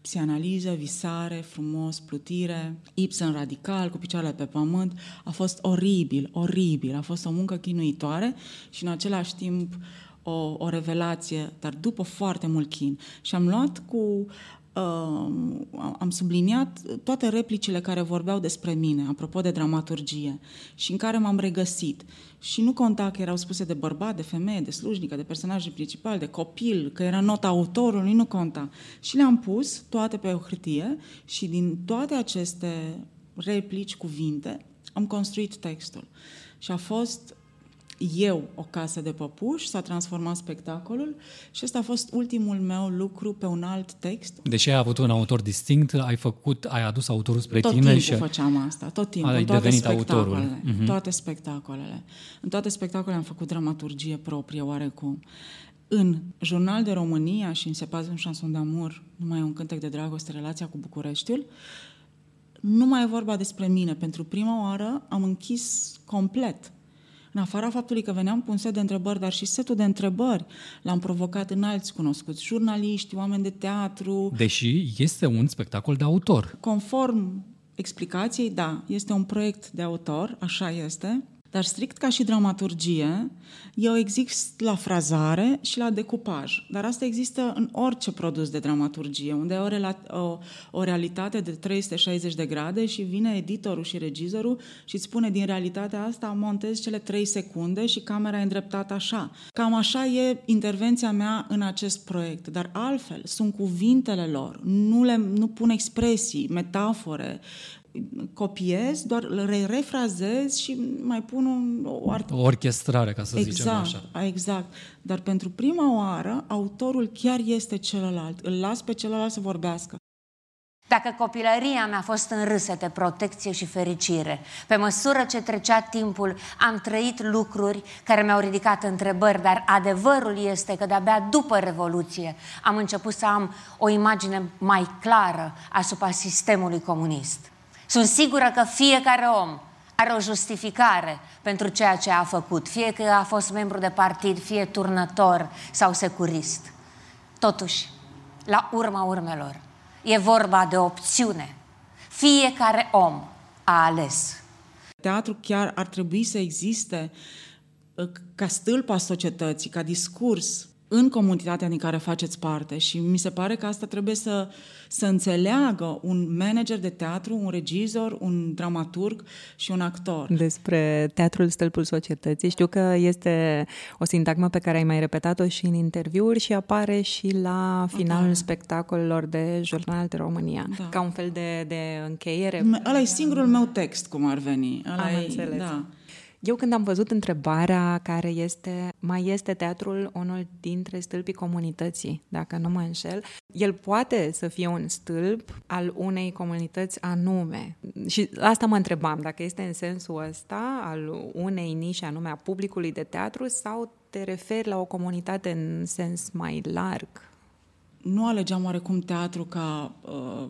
psianaliză, 0.00 0.70
visare, 0.70 1.36
frumos, 1.36 2.00
plutire, 2.00 2.76
Ibsen 2.94 3.32
radical, 3.32 3.90
cu 3.90 3.96
picioarele 3.96 4.32
pe 4.32 4.46
pământ. 4.46 4.98
A 5.24 5.30
fost 5.30 5.58
oribil, 5.62 6.30
oribil. 6.32 6.94
A 6.96 7.00
fost 7.00 7.26
o 7.26 7.30
muncă 7.30 7.56
chinuitoare 7.56 8.34
și 8.70 8.84
în 8.84 8.90
același 8.90 9.34
timp 9.34 9.74
o, 10.22 10.54
o 10.58 10.68
revelație, 10.68 11.52
dar 11.60 11.74
după 11.74 12.02
foarte 12.02 12.46
mult 12.46 12.68
chin. 12.68 12.98
Și 13.20 13.34
am 13.34 13.48
luat 13.48 13.82
cu 13.86 13.96
uh, 13.96 14.26
am 15.98 16.10
subliniat 16.10 16.80
toate 17.02 17.28
replicile 17.28 17.80
care 17.80 18.00
vorbeau 18.00 18.38
despre 18.38 18.72
mine, 18.72 19.06
apropo 19.08 19.40
de 19.40 19.50
dramaturgie, 19.50 20.40
și 20.74 20.90
în 20.90 20.96
care 20.96 21.18
m-am 21.18 21.38
regăsit. 21.38 22.04
Și 22.38 22.62
nu 22.62 22.72
conta 22.72 23.10
că 23.10 23.20
erau 23.20 23.36
spuse 23.36 23.64
de 23.64 23.74
bărbat, 23.74 24.16
de 24.16 24.22
femeie, 24.22 24.60
de 24.60 24.70
slujnică, 24.70 25.16
de 25.16 25.22
personaj 25.22 25.68
principal, 25.68 26.18
de 26.18 26.26
copil, 26.26 26.90
că 26.90 27.02
era 27.02 27.20
nota 27.20 27.48
autorului, 27.48 28.12
nu 28.12 28.26
conta. 28.26 28.70
Și 29.00 29.16
le-am 29.16 29.38
pus 29.38 29.82
toate 29.88 30.16
pe 30.16 30.32
o 30.32 30.38
hârtie 30.38 30.96
și 31.24 31.46
din 31.46 31.78
toate 31.84 32.14
aceste 32.14 33.04
replici, 33.34 33.96
cuvinte, 33.96 34.66
am 34.92 35.06
construit 35.06 35.56
textul. 35.56 36.04
Și 36.58 36.70
a 36.70 36.76
fost 36.76 37.34
eu 38.16 38.48
o 38.54 38.66
casă 38.70 39.00
de 39.00 39.12
păpuși, 39.12 39.68
s-a 39.68 39.80
transformat 39.80 40.36
spectacolul 40.36 41.14
și 41.50 41.64
ăsta 41.64 41.78
a 41.78 41.82
fost 41.82 42.12
ultimul 42.12 42.56
meu 42.56 42.88
lucru 42.88 43.34
pe 43.34 43.46
un 43.46 43.62
alt 43.62 43.92
text. 43.92 44.40
Deși 44.42 44.70
ai 44.70 44.76
avut 44.76 44.98
un 44.98 45.10
autor 45.10 45.40
distinct, 45.40 45.94
ai 45.94 46.16
făcut, 46.16 46.64
ai 46.64 46.82
adus 46.82 47.08
autorul 47.08 47.40
spre 47.40 47.60
tot 47.60 47.70
tine 47.70 47.82
timpul 47.82 48.00
și... 48.00 48.14
făceam 48.14 48.56
asta, 48.66 48.88
tot 48.88 49.10
timpul, 49.10 49.30
ai 49.30 49.40
în 49.40 49.46
toate 49.46 49.62
devenit 49.62 49.84
spectacolele. 49.84 50.36
autorul. 50.36 50.82
Uh-huh. 50.82 50.86
Toate 50.86 51.10
spectacolele. 51.10 52.02
În 52.40 52.48
toate 52.48 52.68
spectacolele 52.68 53.16
am 53.16 53.22
făcut 53.22 53.46
dramaturgie 53.46 54.16
proprie, 54.16 54.60
oarecum. 54.60 55.22
În 55.88 56.18
Jurnal 56.40 56.82
de 56.82 56.92
România 56.92 57.52
și 57.52 57.66
în 57.66 57.74
Sepaz 57.74 58.08
un 58.08 58.16
șanson 58.16 58.52
de 58.52 58.58
amur, 58.58 59.02
numai 59.16 59.42
un 59.42 59.52
cântec 59.52 59.80
de 59.80 59.88
dragoste, 59.88 60.32
relația 60.32 60.66
cu 60.66 60.78
Bucureștiul, 60.78 61.46
nu 62.60 62.86
mai 62.86 63.02
e 63.02 63.06
vorba 63.06 63.36
despre 63.36 63.66
mine. 63.66 63.94
Pentru 63.94 64.24
prima 64.24 64.62
oară 64.62 65.06
am 65.08 65.22
închis 65.22 65.94
complet 66.04 66.72
în 67.32 67.40
afara 67.40 67.70
faptului 67.70 68.02
că 68.02 68.12
veneam 68.12 68.40
cu 68.40 68.50
un 68.50 68.56
set 68.56 68.74
de 68.74 68.80
întrebări, 68.80 69.20
dar 69.20 69.32
și 69.32 69.44
setul 69.44 69.76
de 69.76 69.84
întrebări 69.84 70.44
l-am 70.82 70.98
provocat 70.98 71.50
în 71.50 71.62
alți 71.62 71.94
cunoscuți, 71.94 72.44
jurnaliști, 72.44 73.14
oameni 73.14 73.42
de 73.42 73.50
teatru. 73.50 74.32
Deși 74.36 74.84
este 74.98 75.26
un 75.26 75.46
spectacol 75.46 75.94
de 75.94 76.04
autor. 76.04 76.56
Conform 76.60 77.44
explicației, 77.74 78.50
da, 78.50 78.82
este 78.86 79.12
un 79.12 79.24
proiect 79.24 79.70
de 79.70 79.82
autor, 79.82 80.36
așa 80.40 80.70
este, 80.70 81.24
Dar 81.50 81.64
strict 81.64 81.96
ca 81.96 82.08
și 82.08 82.24
dramaturgie, 82.24 83.30
eu 83.74 83.96
exist 83.96 84.60
la 84.60 84.74
frazare 84.74 85.58
și 85.60 85.78
la 85.78 85.90
decupaj. 85.90 86.66
Dar 86.70 86.84
asta 86.84 87.04
există 87.04 87.52
în 87.56 87.68
orice 87.72 88.12
produs 88.12 88.48
de 88.48 88.58
dramaturgie, 88.58 89.32
unde 89.32 89.54
e 89.54 89.58
o, 89.58 89.68
rela- 89.68 90.06
o, 90.10 90.38
o 90.70 90.82
realitate 90.82 91.40
de 91.40 91.50
360 91.50 92.34
de 92.34 92.46
grade 92.46 92.86
și 92.86 93.02
vine 93.02 93.34
editorul 93.36 93.84
și 93.84 93.98
regizorul 93.98 94.60
și 94.84 94.94
îți 94.94 95.04
spune 95.04 95.30
din 95.30 95.46
realitatea 95.46 96.04
asta 96.04 96.26
montez 96.26 96.80
cele 96.80 96.98
3 96.98 97.24
secunde 97.24 97.86
și 97.86 98.00
camera 98.00 98.38
e 98.38 98.42
îndreptată 98.42 98.94
așa. 98.94 99.30
Cam 99.52 99.74
așa 99.74 100.06
e 100.06 100.42
intervenția 100.44 101.12
mea 101.12 101.46
în 101.48 101.62
acest 101.62 102.04
proiect. 102.04 102.48
Dar 102.48 102.70
altfel, 102.72 103.20
sunt 103.24 103.54
cuvintele 103.54 104.26
lor, 104.26 104.60
nu, 104.64 105.04
le, 105.04 105.16
nu 105.16 105.46
pun 105.46 105.70
expresii, 105.70 106.48
metafore, 106.50 107.40
copiez, 108.32 109.02
doar 109.02 109.22
le 109.22 109.66
refrazez 109.66 110.56
și 110.56 110.80
mai 111.02 111.22
pun 111.22 111.44
un, 111.44 111.84
o, 111.84 112.10
art... 112.10 112.30
o 112.30 112.40
orchestrare, 112.40 113.12
ca 113.12 113.24
să 113.24 113.38
exact, 113.38 113.56
zicem 113.56 113.74
așa. 113.74 114.24
Exact. 114.24 114.74
Dar 115.02 115.20
pentru 115.20 115.50
prima 115.50 115.96
oară, 115.96 116.44
autorul 116.48 117.06
chiar 117.06 117.40
este 117.44 117.76
celălalt. 117.76 118.38
Îl 118.40 118.60
las 118.60 118.82
pe 118.82 118.92
celălalt 118.92 119.32
să 119.32 119.40
vorbească. 119.40 119.96
Dacă 120.88 121.14
copilăria 121.18 121.86
mea 121.86 121.98
a 121.98 122.02
fost 122.02 122.30
în 122.30 122.44
râsete, 122.44 122.88
protecție 122.88 123.52
și 123.52 123.66
fericire, 123.66 124.40
pe 124.66 124.76
măsură 124.76 125.24
ce 125.28 125.42
trecea 125.42 125.80
timpul, 125.80 126.36
am 126.60 126.80
trăit 126.82 127.22
lucruri 127.22 127.82
care 128.04 128.22
mi-au 128.22 128.40
ridicat 128.40 128.82
întrebări, 128.82 129.42
dar 129.42 129.64
adevărul 129.66 130.44
este 130.44 130.76
că 130.76 130.86
de-abia 130.86 131.28
după 131.30 131.58
Revoluție 131.58 132.36
am 132.62 132.76
început 132.76 133.12
să 133.12 133.26
am 133.26 133.54
o 133.78 133.88
imagine 133.88 134.50
mai 134.58 134.96
clară 135.00 135.54
asupra 135.70 136.10
sistemului 136.10 136.80
comunist. 136.80 137.49
Sunt 137.90 138.06
sigură 138.06 138.52
că 138.54 138.64
fiecare 138.64 139.26
om 139.26 139.60
are 139.94 140.12
o 140.12 140.20
justificare 140.20 141.20
pentru 141.42 141.68
ceea 141.68 141.96
ce 141.96 142.10
a 142.10 142.24
făcut, 142.24 142.68
fie 142.68 142.92
că 142.92 143.02
a 143.02 143.22
fost 143.22 143.52
membru 143.52 143.78
de 143.78 143.90
partid, 143.90 144.42
fie 144.42 144.64
turnător 144.64 145.50
sau 145.72 145.92
securist. 145.92 146.72
Totuși, 147.38 147.88
la 148.44 148.70
urma 148.72 149.02
urmelor, 149.02 149.60
e 150.02 150.18
vorba 150.18 150.66
de 150.66 150.76
opțiune. 150.76 151.54
Fiecare 152.08 152.88
om 152.92 153.28
a 153.64 153.84
ales. 153.84 154.42
Teatru 155.00 155.36
chiar 155.40 155.72
ar 155.74 155.86
trebui 155.86 156.24
să 156.24 156.38
existe 156.38 157.10
uh, 157.94 158.10
ca 158.34 158.46
stâlp 158.46 158.90
a 158.90 158.96
societății, 158.96 159.70
ca 159.70 159.82
discurs 159.82 160.68
în 160.92 161.08
comunitatea 161.08 161.68
din 161.68 161.78
care 161.78 161.96
faceți 161.96 162.38
parte 162.38 162.78
și 162.78 162.98
mi 162.98 163.18
se 163.18 163.30
pare 163.30 163.56
că 163.56 163.66
asta 163.66 163.86
trebuie 163.86 164.14
să, 164.14 164.48
să 164.88 165.06
înțeleagă 165.06 165.98
un 166.02 166.36
manager 166.36 166.78
de 166.78 166.88
teatru, 166.88 167.36
un 167.36 167.48
regizor, 167.48 168.16
un 168.20 168.54
dramaturg 168.54 169.24
și 169.56 169.70
un 169.70 169.80
actor. 169.80 170.32
Despre 170.32 171.10
teatrul 171.14 171.48
Stâlpul 171.48 171.84
Societății, 171.84 172.48
știu 172.48 172.66
că 172.66 172.94
este 172.98 173.66
o 173.98 174.04
sintagmă 174.04 174.48
pe 174.48 174.58
care 174.58 174.76
ai 174.76 174.84
mai 174.84 174.98
repetat-o 174.98 175.48
și 175.48 175.66
în 175.66 175.74
interviuri 175.74 176.38
și 176.38 176.52
apare 176.52 177.00
și 177.00 177.36
la 177.42 177.86
finalul 177.88 178.22
okay. 178.22 178.36
spectacolelor 178.36 179.26
de 179.26 179.60
Jurnal 179.64 180.06
de 180.06 180.16
România, 180.16 180.66
da. 180.78 180.88
ca 180.88 181.00
un 181.00 181.10
fel 181.10 181.30
de, 181.32 181.64
de 181.68 181.80
încheiere. 182.06 182.64
Ăla 182.86 182.98
e 182.98 183.04
singurul 183.04 183.46
meu 183.46 183.64
text, 183.64 184.06
cum 184.06 184.26
ar 184.26 184.38
veni. 184.38 184.82
Ăla 184.92 185.02
Am 185.02 185.14
e, 185.14 185.24
înțeles. 185.24 185.58
Da. 185.58 185.84
Eu 186.40 186.54
când 186.54 186.72
am 186.72 186.82
văzut 186.82 187.10
întrebarea 187.10 188.00
care 188.02 188.28
este, 188.28 188.92
mai 188.98 189.26
este 189.26 189.54
teatrul 189.54 190.10
unul 190.14 190.46
dintre 190.60 191.00
stâlpii 191.00 191.32
comunității, 191.32 192.22
dacă 192.28 192.56
nu 192.56 192.68
mă 192.68 192.80
înșel, 192.80 193.22
el 193.52 193.72
poate 193.72 194.30
să 194.32 194.48
fie 194.48 194.66
un 194.66 194.88
stâlp 194.88 195.62
al 195.66 195.92
unei 195.96 196.32
comunități 196.32 197.02
anume. 197.02 197.76
Și 198.06 198.30
asta 198.38 198.66
mă 198.66 198.76
întrebam, 198.76 199.20
dacă 199.20 199.42
este 199.42 199.62
în 199.62 199.72
sensul 199.72 200.24
ăsta 200.28 200.80
al 200.84 201.30
unei 201.32 201.72
nișe 201.72 202.06
anume 202.06 202.28
a 202.28 202.36
publicului 202.36 202.92
de 202.92 203.02
teatru 203.02 203.48
sau 203.48 203.92
te 204.10 204.22
referi 204.22 204.68
la 204.68 204.78
o 204.78 204.84
comunitate 204.84 205.50
în 205.50 205.86
sens 205.86 206.30
mai 206.30 206.60
larg? 206.64 207.08
Nu 208.02 208.26
alegeam 208.26 208.64
oarecum 208.64 208.98
teatru 208.98 209.44
ca 209.44 209.94
uh, 210.00 210.48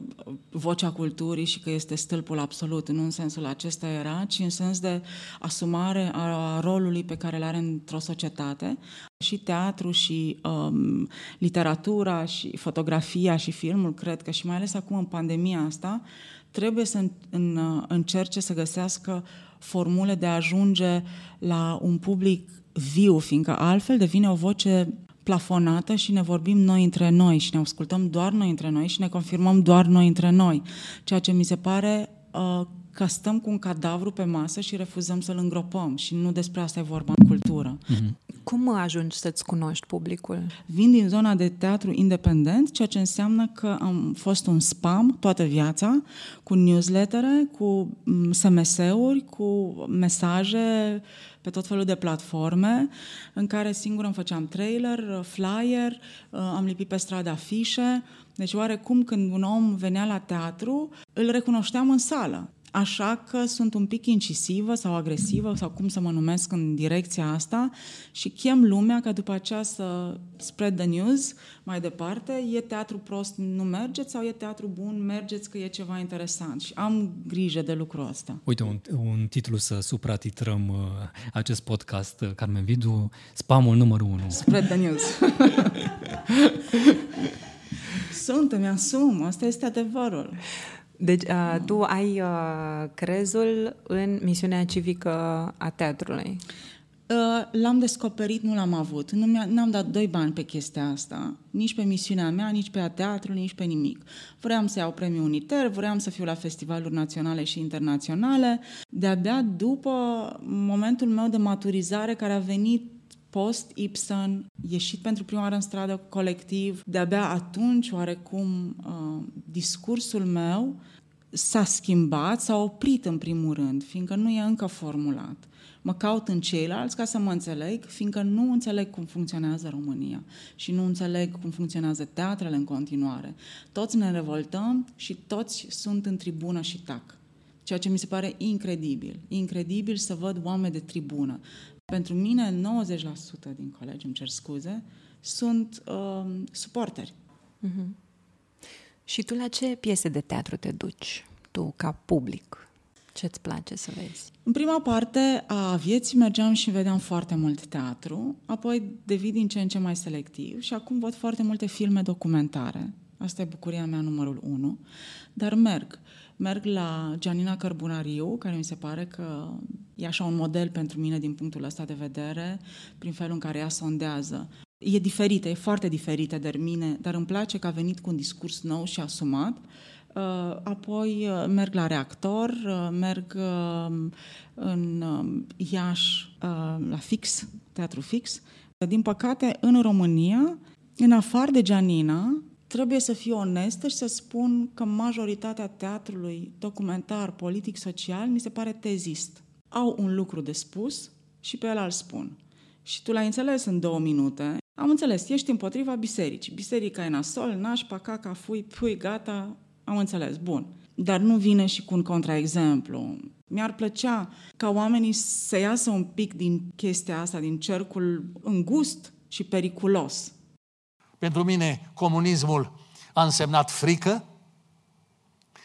vocea 0.51 0.91
culturii 0.91 1.45
și 1.45 1.61
că 1.61 1.71
este 1.71 1.95
stâlpul 1.95 2.39
absolut, 2.39 2.89
nu 2.89 3.03
în 3.03 3.11
sensul 3.11 3.47
acesta 3.47 3.87
era, 3.87 4.25
ci 4.29 4.39
în 4.39 4.51
sens 4.51 4.81
de 4.81 5.03
asumare 5.39 6.11
a 6.15 6.61
rolului 6.61 7.05
pe 7.05 7.17
care 7.17 7.37
îl 7.37 7.43
are 7.43 7.57
într-o 7.57 7.99
societate. 7.99 8.79
Și 9.25 9.39
teatru 9.39 9.91
și 9.91 10.37
um, 10.43 11.09
literatura 11.39 12.25
și 12.25 12.57
fotografia 12.57 13.37
și 13.37 13.51
filmul, 13.51 13.95
cred 13.95 14.23
că 14.23 14.31
și 14.31 14.47
mai 14.47 14.57
ales 14.57 14.75
acum 14.75 14.97
în 14.97 15.05
pandemia 15.05 15.61
asta, 15.61 16.03
trebuie 16.51 16.85
să 16.85 16.99
în, 16.99 17.11
în, 17.31 17.57
uh, 17.57 17.83
încerce 17.89 18.41
să 18.41 18.55
găsească 18.55 19.25
formule 19.59 20.15
de 20.15 20.27
a 20.27 20.35
ajunge 20.35 21.03
la 21.39 21.79
un 21.83 21.99
public 21.99 22.49
viu, 22.73 23.19
fiindcă 23.19 23.59
altfel 23.59 23.99
devine 23.99 24.31
o 24.31 24.35
voce 24.35 24.95
plafonată 25.31 25.95
și 25.95 26.13
ne 26.13 26.23
vorbim 26.23 26.59
noi 26.59 26.85
între 26.85 27.11
noi 27.11 27.39
și 27.39 27.51
ne 27.55 27.61
ascultăm 27.61 28.09
doar 28.09 28.33
noi 28.33 28.51
între 28.51 28.69
noi 28.69 28.87
și 28.87 29.01
ne 29.01 29.09
confirmăm 29.09 29.63
doar 29.63 29.87
noi 29.87 30.07
între 30.07 30.31
noi. 30.31 30.63
Ceea 31.05 31.19
ce 31.21 31.33
mi 31.33 31.45
se 31.45 31.57
pare 31.57 32.09
uh, 32.33 32.67
că 32.93 33.07
stăm 33.07 33.41
cu 33.41 33.51
un 33.51 33.59
cadavru 33.59 34.11
pe 34.11 34.25
masă 34.25 34.61
și 34.61 34.77
refuzăm 34.77 35.21
să-l 35.21 35.39
îngropăm 35.39 35.97
și 35.97 36.15
nu 36.15 36.33
despre 36.33 36.61
asta 36.61 36.79
e 36.81 36.83
vorba 36.83 37.13
în 37.17 37.27
cultură. 37.27 37.79
Mm-hmm. 37.79 38.31
Cum 38.43 38.69
ajungi 38.69 39.17
să-ți 39.17 39.45
cunoști 39.45 39.87
publicul? 39.87 40.43
Vin 40.67 40.91
din 40.91 41.09
zona 41.09 41.35
de 41.35 41.49
teatru 41.49 41.93
independent, 41.95 42.73
ceea 42.73 42.89
ce 42.89 42.99
înseamnă 42.99 43.49
că 43.49 43.77
am 43.81 44.15
fost 44.17 44.47
un 44.47 44.61
spam 44.61 45.17
toată 45.21 45.43
viața, 45.43 46.03
cu 46.43 46.55
newslettere, 46.55 47.49
cu 47.53 47.97
mm, 48.05 48.33
SMS-uri, 48.33 49.25
cu 49.25 49.75
mesaje 49.89 51.03
pe 51.41 51.51
tot 51.51 51.67
felul 51.67 51.85
de 51.85 51.95
platforme, 51.95 52.89
în 53.35 53.47
care 53.47 53.73
singur 53.73 54.05
îmi 54.05 54.15
făceam 54.15 54.49
trailer, 54.49 55.23
flyer, 55.23 55.93
uh, 56.31 56.41
am 56.41 56.65
lipit 56.65 56.89
pe 56.89 56.97
stradă 56.97 57.31
afișe. 57.31 58.03
Deci 58.35 58.55
oarecum 58.55 59.03
când 59.03 59.33
un 59.33 59.43
om 59.43 59.75
venea 59.75 60.05
la 60.05 60.19
teatru, 60.19 60.89
îl 61.13 61.31
recunoșteam 61.31 61.91
în 61.91 61.99
sală. 61.99 62.49
Așa 62.71 63.25
că 63.31 63.45
sunt 63.45 63.75
un 63.75 63.87
pic 63.87 64.07
incisivă 64.07 64.75
sau 64.75 64.95
agresivă 64.95 65.55
sau 65.55 65.71
cum 65.71 65.89
să 65.89 66.01
mă 66.01 66.11
numesc 66.11 66.53
în 66.53 66.75
direcția 66.75 67.33
asta 67.33 67.71
și 68.11 68.29
chem 68.29 68.65
lumea 68.65 69.01
ca 69.01 69.13
după 69.13 69.33
aceea 69.33 69.63
să 69.63 70.19
spread 70.37 70.77
the 70.77 70.87
news 70.87 71.35
mai 71.63 71.81
departe. 71.81 72.33
E 72.53 72.61
teatru 72.61 72.99
prost, 72.99 73.35
nu 73.37 73.63
mergeți 73.63 74.11
sau 74.11 74.23
e 74.23 74.33
teatru 74.33 74.71
bun, 74.75 75.05
mergeți 75.05 75.51
că 75.51 75.59
e 75.59 75.67
ceva 75.67 75.99
interesant 75.99 76.61
și 76.61 76.73
am 76.75 77.13
grijă 77.27 77.63
de 77.63 77.73
lucrul 77.73 78.09
ăsta. 78.09 78.39
Uite, 78.45 78.63
un, 78.63 78.81
un 78.97 79.27
titlu 79.31 79.57
să 79.57 79.81
supratitrăm 79.81 80.69
uh, 80.69 80.77
acest 81.33 81.61
podcast, 81.61 82.21
uh, 82.21 82.31
Carmen 82.35 82.65
Vidu, 82.65 83.11
spamul 83.33 83.77
numărul 83.77 84.07
1. 84.07 84.21
Spread 84.29 84.67
the 84.67 84.77
news. 84.77 85.03
Sunt, 88.25 88.53
îmi 88.53 88.67
asum, 88.67 89.23
asta 89.23 89.47
este 89.47 89.65
adevărul. 89.65 90.35
Deci, 91.03 91.23
uh, 91.23 91.57
tu 91.65 91.83
ai 91.83 92.21
uh, 92.21 92.89
crezul 92.95 93.77
în 93.83 94.21
misiunea 94.23 94.65
civică 94.65 95.11
a 95.59 95.71
teatrului. 95.71 96.37
Uh, 97.09 97.61
l-am 97.61 97.79
descoperit, 97.79 98.43
nu 98.43 98.55
l-am 98.55 98.75
avut. 98.75 99.11
Nu 99.11 99.27
n-am 99.49 99.71
dat 99.71 99.87
doi 99.87 100.07
bani 100.07 100.33
pe 100.33 100.43
chestia 100.43 100.89
asta. 100.89 101.37
Nici 101.51 101.75
pe 101.75 101.83
misiunea 101.83 102.31
mea, 102.31 102.49
nici 102.49 102.71
pe 102.71 102.81
a 102.81 102.89
teatrului, 102.89 103.41
nici 103.41 103.55
pe 103.55 103.65
nimic. 103.65 104.03
Vreau 104.41 104.67
să 104.67 104.79
iau 104.79 104.93
premiul 104.93 105.25
uniter, 105.25 105.69
vreau 105.69 105.99
să 105.99 106.11
fiu 106.11 106.25
la 106.25 106.35
festivaluri 106.35 106.95
naționale 106.95 107.45
și 107.45 107.59
internaționale. 107.59 108.61
De-abia 108.89 109.43
după 109.57 109.91
momentul 110.45 111.09
meu 111.09 111.29
de 111.29 111.37
maturizare 111.37 112.15
care 112.15 112.33
a 112.33 112.39
venit 112.39 112.91
post 113.31 113.71
Ibsen, 113.75 114.47
ieșit 114.69 114.99
pentru 114.99 115.25
prima 115.25 115.41
oară 115.41 115.55
în 115.55 115.61
stradă 115.61 116.01
colectiv, 116.09 116.83
de-abia 116.87 117.29
atunci, 117.29 117.91
oarecum, 117.91 118.77
uh, 118.87 119.25
discursul 119.51 120.25
meu 120.25 120.77
s-a 121.31 121.65
schimbat, 121.65 122.41
s-a 122.41 122.57
oprit 122.57 123.05
în 123.05 123.19
primul 123.19 123.55
rând, 123.55 123.85
fiindcă 123.85 124.15
nu 124.15 124.31
e 124.31 124.41
încă 124.41 124.67
formulat. 124.67 125.49
Mă 125.83 125.95
caut 125.95 126.29
în 126.29 126.41
ceilalți 126.41 126.97
ca 126.97 127.05
să 127.05 127.19
mă 127.19 127.33
înțeleg, 127.33 127.85
fiindcă 127.85 128.23
nu 128.23 128.53
înțeleg 128.53 128.91
cum 128.91 129.05
funcționează 129.05 129.69
România 129.69 130.23
și 130.55 130.73
nu 130.73 130.85
înțeleg 130.85 131.41
cum 131.41 131.51
funcționează 131.51 132.05
teatrele 132.05 132.57
în 132.57 132.65
continuare. 132.65 133.35
Toți 133.73 133.97
ne 133.97 134.11
revoltăm 134.11 134.87
și 134.97 135.15
toți 135.27 135.67
sunt 135.69 136.07
în 136.07 136.17
tribună 136.17 136.61
și 136.61 136.83
tac. 136.83 137.19
Ceea 137.63 137.79
ce 137.79 137.89
mi 137.89 137.99
se 137.99 138.07
pare 138.07 138.35
incredibil. 138.37 139.21
Incredibil 139.29 139.97
să 139.97 140.15
văd 140.15 140.41
oameni 140.43 140.73
de 140.73 140.79
tribună. 140.79 141.41
Pentru 141.91 142.15
mine, 142.15 142.61
90% 142.61 143.55
din 143.57 143.75
colegi, 143.79 144.05
îmi 144.05 144.15
cer 144.15 144.29
scuze, 144.29 144.83
sunt 145.21 145.83
uh, 145.87 146.25
suporteri. 146.53 147.15
Uh-huh. 147.67 147.87
Și 149.05 149.23
tu 149.23 149.35
la 149.35 149.49
ce 149.49 149.67
piese 149.67 150.09
de 150.09 150.21
teatru 150.21 150.57
te 150.57 150.73
duci, 150.73 151.27
tu, 151.51 151.73
ca 151.77 151.93
public? 151.93 152.69
Ce-ți 153.13 153.41
place 153.41 153.77
să 153.77 153.91
vezi? 153.95 154.31
În 154.43 154.53
prima 154.53 154.81
parte 154.81 155.45
a 155.47 155.77
vieții 155.77 156.19
mergeam 156.19 156.53
și 156.53 156.71
vedeam 156.71 156.99
foarte 156.99 157.35
mult 157.35 157.67
teatru, 157.67 158.37
apoi 158.47 158.83
devii 159.05 159.33
din 159.33 159.49
ce 159.49 159.61
în 159.61 159.69
ce 159.69 159.79
mai 159.79 159.97
selectiv 159.97 160.61
și 160.61 160.75
acum 160.75 160.99
văd 160.99 161.15
foarte 161.15 161.43
multe 161.43 161.67
filme 161.67 162.03
documentare. 162.03 162.93
Asta 163.19 163.43
e 163.43 163.45
bucuria 163.45 163.87
mea 163.87 164.01
numărul 164.01 164.41
unu. 164.43 164.79
Dar 165.33 165.55
merg. 165.55 165.99
Merg 166.41 166.65
la 166.65 167.15
Gianina 167.19 167.57
Cărbunariu, 167.57 168.37
care 168.37 168.57
mi 168.57 168.65
se 168.65 168.75
pare 168.75 169.05
că 169.05 169.49
e 169.95 170.07
așa 170.07 170.25
un 170.25 170.35
model 170.35 170.69
pentru 170.69 171.01
mine 171.01 171.19
din 171.19 171.35
punctul 171.35 171.65
ăsta 171.65 171.85
de 171.85 171.97
vedere, 171.99 172.61
prin 172.99 173.13
felul 173.13 173.33
în 173.33 173.39
care 173.39 173.59
ea 173.59 173.69
sondează. 173.69 174.49
E 174.79 174.99
diferită, 174.99 175.49
e 175.49 175.55
foarte 175.55 175.89
diferită 175.89 176.39
de 176.39 176.53
mine, 176.59 176.99
dar 177.01 177.15
îmi 177.15 177.27
place 177.27 177.59
că 177.59 177.67
a 177.67 177.71
venit 177.71 178.01
cu 178.01 178.11
un 178.11 178.17
discurs 178.17 178.63
nou 178.63 178.85
și 178.85 179.01
asumat. 179.01 179.57
Uh, 179.57 180.57
apoi 180.63 181.29
uh, 181.29 181.45
merg 181.49 181.75
la 181.75 181.87
reactor, 181.87 182.51
uh, 182.51 182.89
merg 182.99 183.37
în 184.55 185.05
Iași 185.57 186.37
la 186.89 186.97
Fix, 186.99 187.49
Teatru 187.73 188.01
Fix. 188.01 188.43
Din 188.89 189.03
păcate, 189.03 189.57
în 189.61 189.83
România, 189.83 190.59
în 190.97 191.13
afară 191.13 191.51
de 191.51 191.63
Gianina, 191.63 192.43
trebuie 192.71 193.01
să 193.01 193.13
fiu 193.13 193.37
onestă 193.37 193.89
și 193.89 193.97
să 193.97 194.07
spun 194.07 194.71
că 194.75 194.85
majoritatea 194.85 195.67
teatrului 195.67 196.53
documentar, 196.59 197.33
politic, 197.33 197.77
social, 197.77 198.29
mi 198.29 198.41
se 198.41 198.49
pare 198.49 198.73
tezist. 198.73 199.43
Au 199.69 199.97
un 199.99 200.15
lucru 200.15 200.41
de 200.41 200.53
spus 200.53 201.11
și 201.41 201.57
pe 201.57 201.67
el 201.67 201.81
îl 201.85 201.91
spun. 201.91 202.39
Și 202.83 203.03
tu 203.03 203.13
l-ai 203.13 203.25
înțeles 203.25 203.65
în 203.65 203.81
două 203.81 203.99
minute. 203.99 204.57
Am 204.75 204.91
înțeles, 204.91 205.29
ești 205.29 205.51
împotriva 205.51 205.95
bisericii. 205.95 206.55
Biserica 206.55 207.05
e 207.05 207.09
nasol, 207.09 207.55
nașpa, 207.55 207.99
caca, 207.99 208.33
fui, 208.33 208.63
pui, 208.63 208.97
gata, 208.97 209.57
am 209.85 209.97
înțeles, 209.97 210.37
bun. 210.37 210.67
Dar 210.95 211.21
nu 211.21 211.37
vine 211.37 211.67
și 211.67 211.85
cu 211.85 211.95
un 211.95 212.03
contraexemplu. 212.03 213.17
Mi-ar 213.47 213.75
plăcea 213.75 214.29
ca 214.57 214.69
oamenii 214.69 215.13
să 215.13 215.59
iasă 215.59 215.91
un 215.91 216.05
pic 216.05 216.35
din 216.35 216.61
chestia 216.77 217.21
asta, 217.21 217.41
din 217.41 217.59
cercul 217.59 218.33
îngust 218.43 219.13
și 219.29 219.45
periculos 219.45 220.33
pentru 221.21 221.45
mine, 221.45 221.91
comunismul 221.95 222.73
a 223.13 223.23
însemnat 223.23 223.71
frică, 223.71 224.25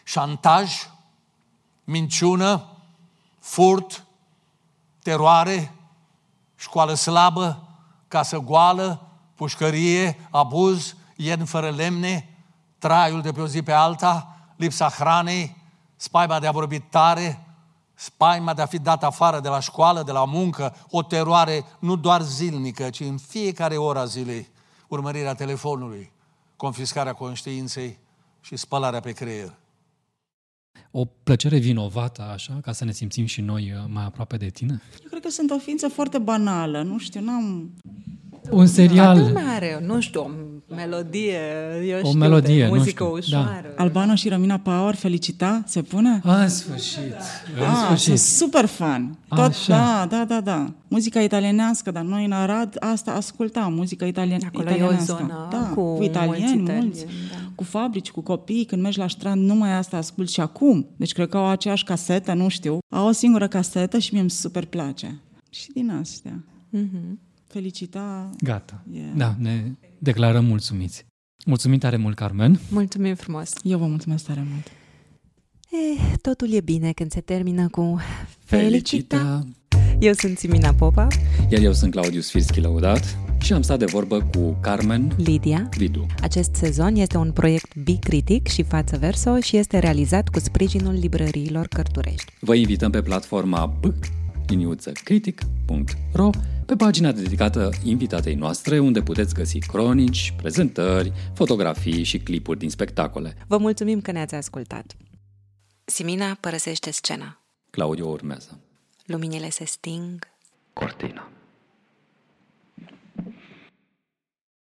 șantaj, 0.03 0.89
minciună, 1.83 2.65
furt, 3.39 4.05
teroare, 5.03 5.73
școală 6.55 6.93
slabă, 6.93 7.67
casă 8.07 8.37
goală, 8.37 9.07
pușcărie, 9.35 10.27
abuz, 10.29 10.95
ien 11.15 11.45
fără 11.45 11.69
lemne, 11.69 12.37
traiul 12.77 13.21
de 13.21 13.31
pe 13.31 13.41
o 13.41 13.47
zi 13.47 13.61
pe 13.61 13.71
alta, 13.71 14.37
lipsa 14.55 14.89
hranei, 14.89 15.55
spaima 15.95 16.39
de 16.39 16.47
a 16.47 16.51
vorbi 16.51 16.79
tare, 16.79 17.45
spaima 17.93 18.53
de 18.53 18.61
a 18.61 18.65
fi 18.65 18.79
dat 18.79 19.03
afară 19.03 19.39
de 19.39 19.49
la 19.49 19.59
școală, 19.59 20.03
de 20.03 20.11
la 20.11 20.25
muncă, 20.25 20.75
o 20.89 21.03
teroare 21.03 21.65
nu 21.79 21.95
doar 21.95 22.21
zilnică, 22.21 22.89
ci 22.89 22.99
în 22.99 23.17
fiecare 23.17 23.77
ora 23.77 24.05
zilei 24.05 24.53
urmărirea 24.88 25.34
telefonului, 25.34 26.12
confiscarea 26.56 27.13
conștiinței 27.13 28.00
și 28.41 28.56
spălarea 28.56 29.00
pe 29.00 29.12
creier. 29.12 29.58
O 30.91 31.06
plăcere 31.06 31.58
vinovată, 31.58 32.21
așa, 32.21 32.60
ca 32.62 32.71
să 32.71 32.86
ne 32.86 32.91
simțim 32.91 33.26
și 33.26 33.41
noi 33.41 33.71
uh, 33.71 33.84
mai 33.88 34.04
aproape 34.04 34.38
de 34.38 34.50
tine? 34.50 34.82
Eu 35.02 35.10
cred 35.10 35.21
că 35.21 35.30
sunt 35.30 35.52
o 35.52 35.58
ființă 35.58 35.88
foarte 35.88 36.17
banală, 36.17 36.82
nu 36.82 36.98
știu, 36.98 37.21
n-am... 37.21 37.74
Un 38.51 38.65
serial... 38.65 39.17
Nu 39.17 39.39
are, 39.55 39.84
nu 39.86 39.99
știu, 39.99 40.21
o 40.21 40.29
melodie, 40.75 41.39
eu 41.86 41.99
o 42.01 42.05
știu, 42.05 42.19
melodie, 42.19 42.67
muzică 42.67 43.03
nu 43.03 43.19
știu, 43.19 43.38
ușoară. 43.38 43.73
Da. 43.75 43.84
Albano 43.84 44.15
și 44.15 44.29
Romina 44.29 44.58
Power, 44.58 44.95
felicita, 44.95 45.63
se 45.65 45.81
pune? 45.81 46.21
A, 46.23 46.41
în 46.41 46.49
sfârșit, 46.49 47.13
în 47.58 47.63
ah, 47.63 47.84
sfârșit. 47.86 48.05
Sunt 48.05 48.49
super 48.49 48.65
fan. 48.65 49.17
Tot, 49.27 49.67
da, 49.67 50.08
da, 50.10 50.25
da, 50.27 50.41
da. 50.41 50.73
Muzica 50.88 51.21
italienească, 51.21 51.91
dar 51.91 52.03
noi 52.03 52.25
în 52.25 52.31
Arad 52.31 52.75
asta 52.79 53.12
ascultam, 53.12 53.73
muzica 53.73 54.05
italien, 54.05 54.41
Acolo 54.45 54.63
italienească. 54.63 55.12
e 55.12 55.13
o 55.13 55.17
zonă 55.17 55.47
da, 55.51 55.71
cu, 55.75 55.95
cu 55.95 56.03
italieni, 56.03 56.62
mulți, 56.62 56.81
mulți 56.81 57.05
da. 57.05 57.51
cu 57.55 57.63
fabrici, 57.63 58.12
cu 58.12 58.21
copii, 58.21 58.65
când 58.65 58.81
mergi 58.81 58.99
la 58.99 59.08
strand, 59.08 59.45
numai 59.45 59.77
asta 59.77 59.97
ascult 59.97 60.29
și 60.29 60.39
acum. 60.39 60.88
Deci 60.95 61.13
cred 61.13 61.29
că 61.29 61.38
au 61.38 61.47
aceeași 61.47 61.84
casetă, 61.84 62.34
nu 62.34 62.47
știu. 62.47 62.77
Au 62.89 63.08
o 63.08 63.12
singură 63.12 63.47
casetă 63.47 63.99
și 63.99 64.10
mie 64.12 64.21
îmi 64.21 64.29
super 64.29 64.65
place. 64.65 65.19
Și 65.49 65.71
din 65.71 65.89
astea. 65.89 66.43
Mm-hmm. 66.77 67.23
Felicita... 67.55 68.29
Gata. 68.43 68.83
Yeah. 68.91 69.07
Da, 69.15 69.35
ne 69.39 69.63
declarăm 69.99 70.45
mulțumiți. 70.45 71.05
Mulțumim 71.45 71.77
tare 71.77 71.97
mult, 71.97 72.15
Carmen. 72.15 72.59
Mulțumim 72.69 73.15
frumos. 73.15 73.51
Eu 73.63 73.77
vă 73.77 73.85
mulțumesc 73.85 74.25
tare 74.25 74.45
mult. 74.51 74.67
Eh, 75.71 76.13
totul 76.21 76.51
e 76.51 76.61
bine 76.61 76.91
când 76.91 77.11
se 77.11 77.21
termină 77.21 77.67
cu 77.69 77.99
felicita. 78.43 79.17
felicita. 79.17 79.43
Eu 79.99 80.13
sunt 80.13 80.37
Simina 80.37 80.73
Popa. 80.73 81.07
Iar 81.49 81.61
eu 81.61 81.73
sunt 81.73 81.91
Claudiu 81.91 82.21
Sfirski 82.21 82.59
Laudat 82.59 83.17
și 83.41 83.53
am 83.53 83.61
stat 83.61 83.79
de 83.79 83.85
vorbă 83.85 84.21
cu 84.21 84.57
Carmen 84.61 85.11
Lidia 85.17 85.69
Vidu. 85.77 86.05
Acest 86.21 86.55
sezon 86.55 86.95
este 86.95 87.17
un 87.17 87.31
proiect 87.31 87.75
bicritic 87.75 88.47
și 88.47 88.63
față 88.63 88.97
verso 88.97 89.39
și 89.39 89.57
este 89.57 89.79
realizat 89.79 90.29
cu 90.29 90.39
sprijinul 90.39 90.93
librăriilor 90.93 91.67
Cărturești. 91.67 92.33
Vă 92.39 92.55
invităm 92.55 92.91
pe 92.91 93.01
platforma 93.01 93.65
b 93.65 93.85
critic.ro 95.03 96.29
pe 96.65 96.75
pagina 96.75 97.12
dedicată 97.12 97.69
invitatei 97.84 98.36
noastre, 98.36 98.79
unde 98.79 99.01
puteți 99.01 99.34
găsi 99.34 99.60
cronici, 99.60 100.34
prezentări, 100.38 101.13
fotografii 101.34 102.03
și 102.03 102.19
clipuri 102.19 102.60
din 102.60 102.69
spectacole. 102.69 103.36
Vă 103.47 103.58
mulțumim 103.58 104.01
că 104.01 104.12
ne-ați 104.12 104.36
ascultat. 104.36 104.95
Simina 105.86 106.38
părăsește 106.39 106.91
scena. 106.91 107.41
Claudio 107.69 108.08
urmează. 108.08 108.60
Luminile 109.05 109.49
se 109.49 109.65
sting. 109.65 110.27
Cortina. 110.73 111.35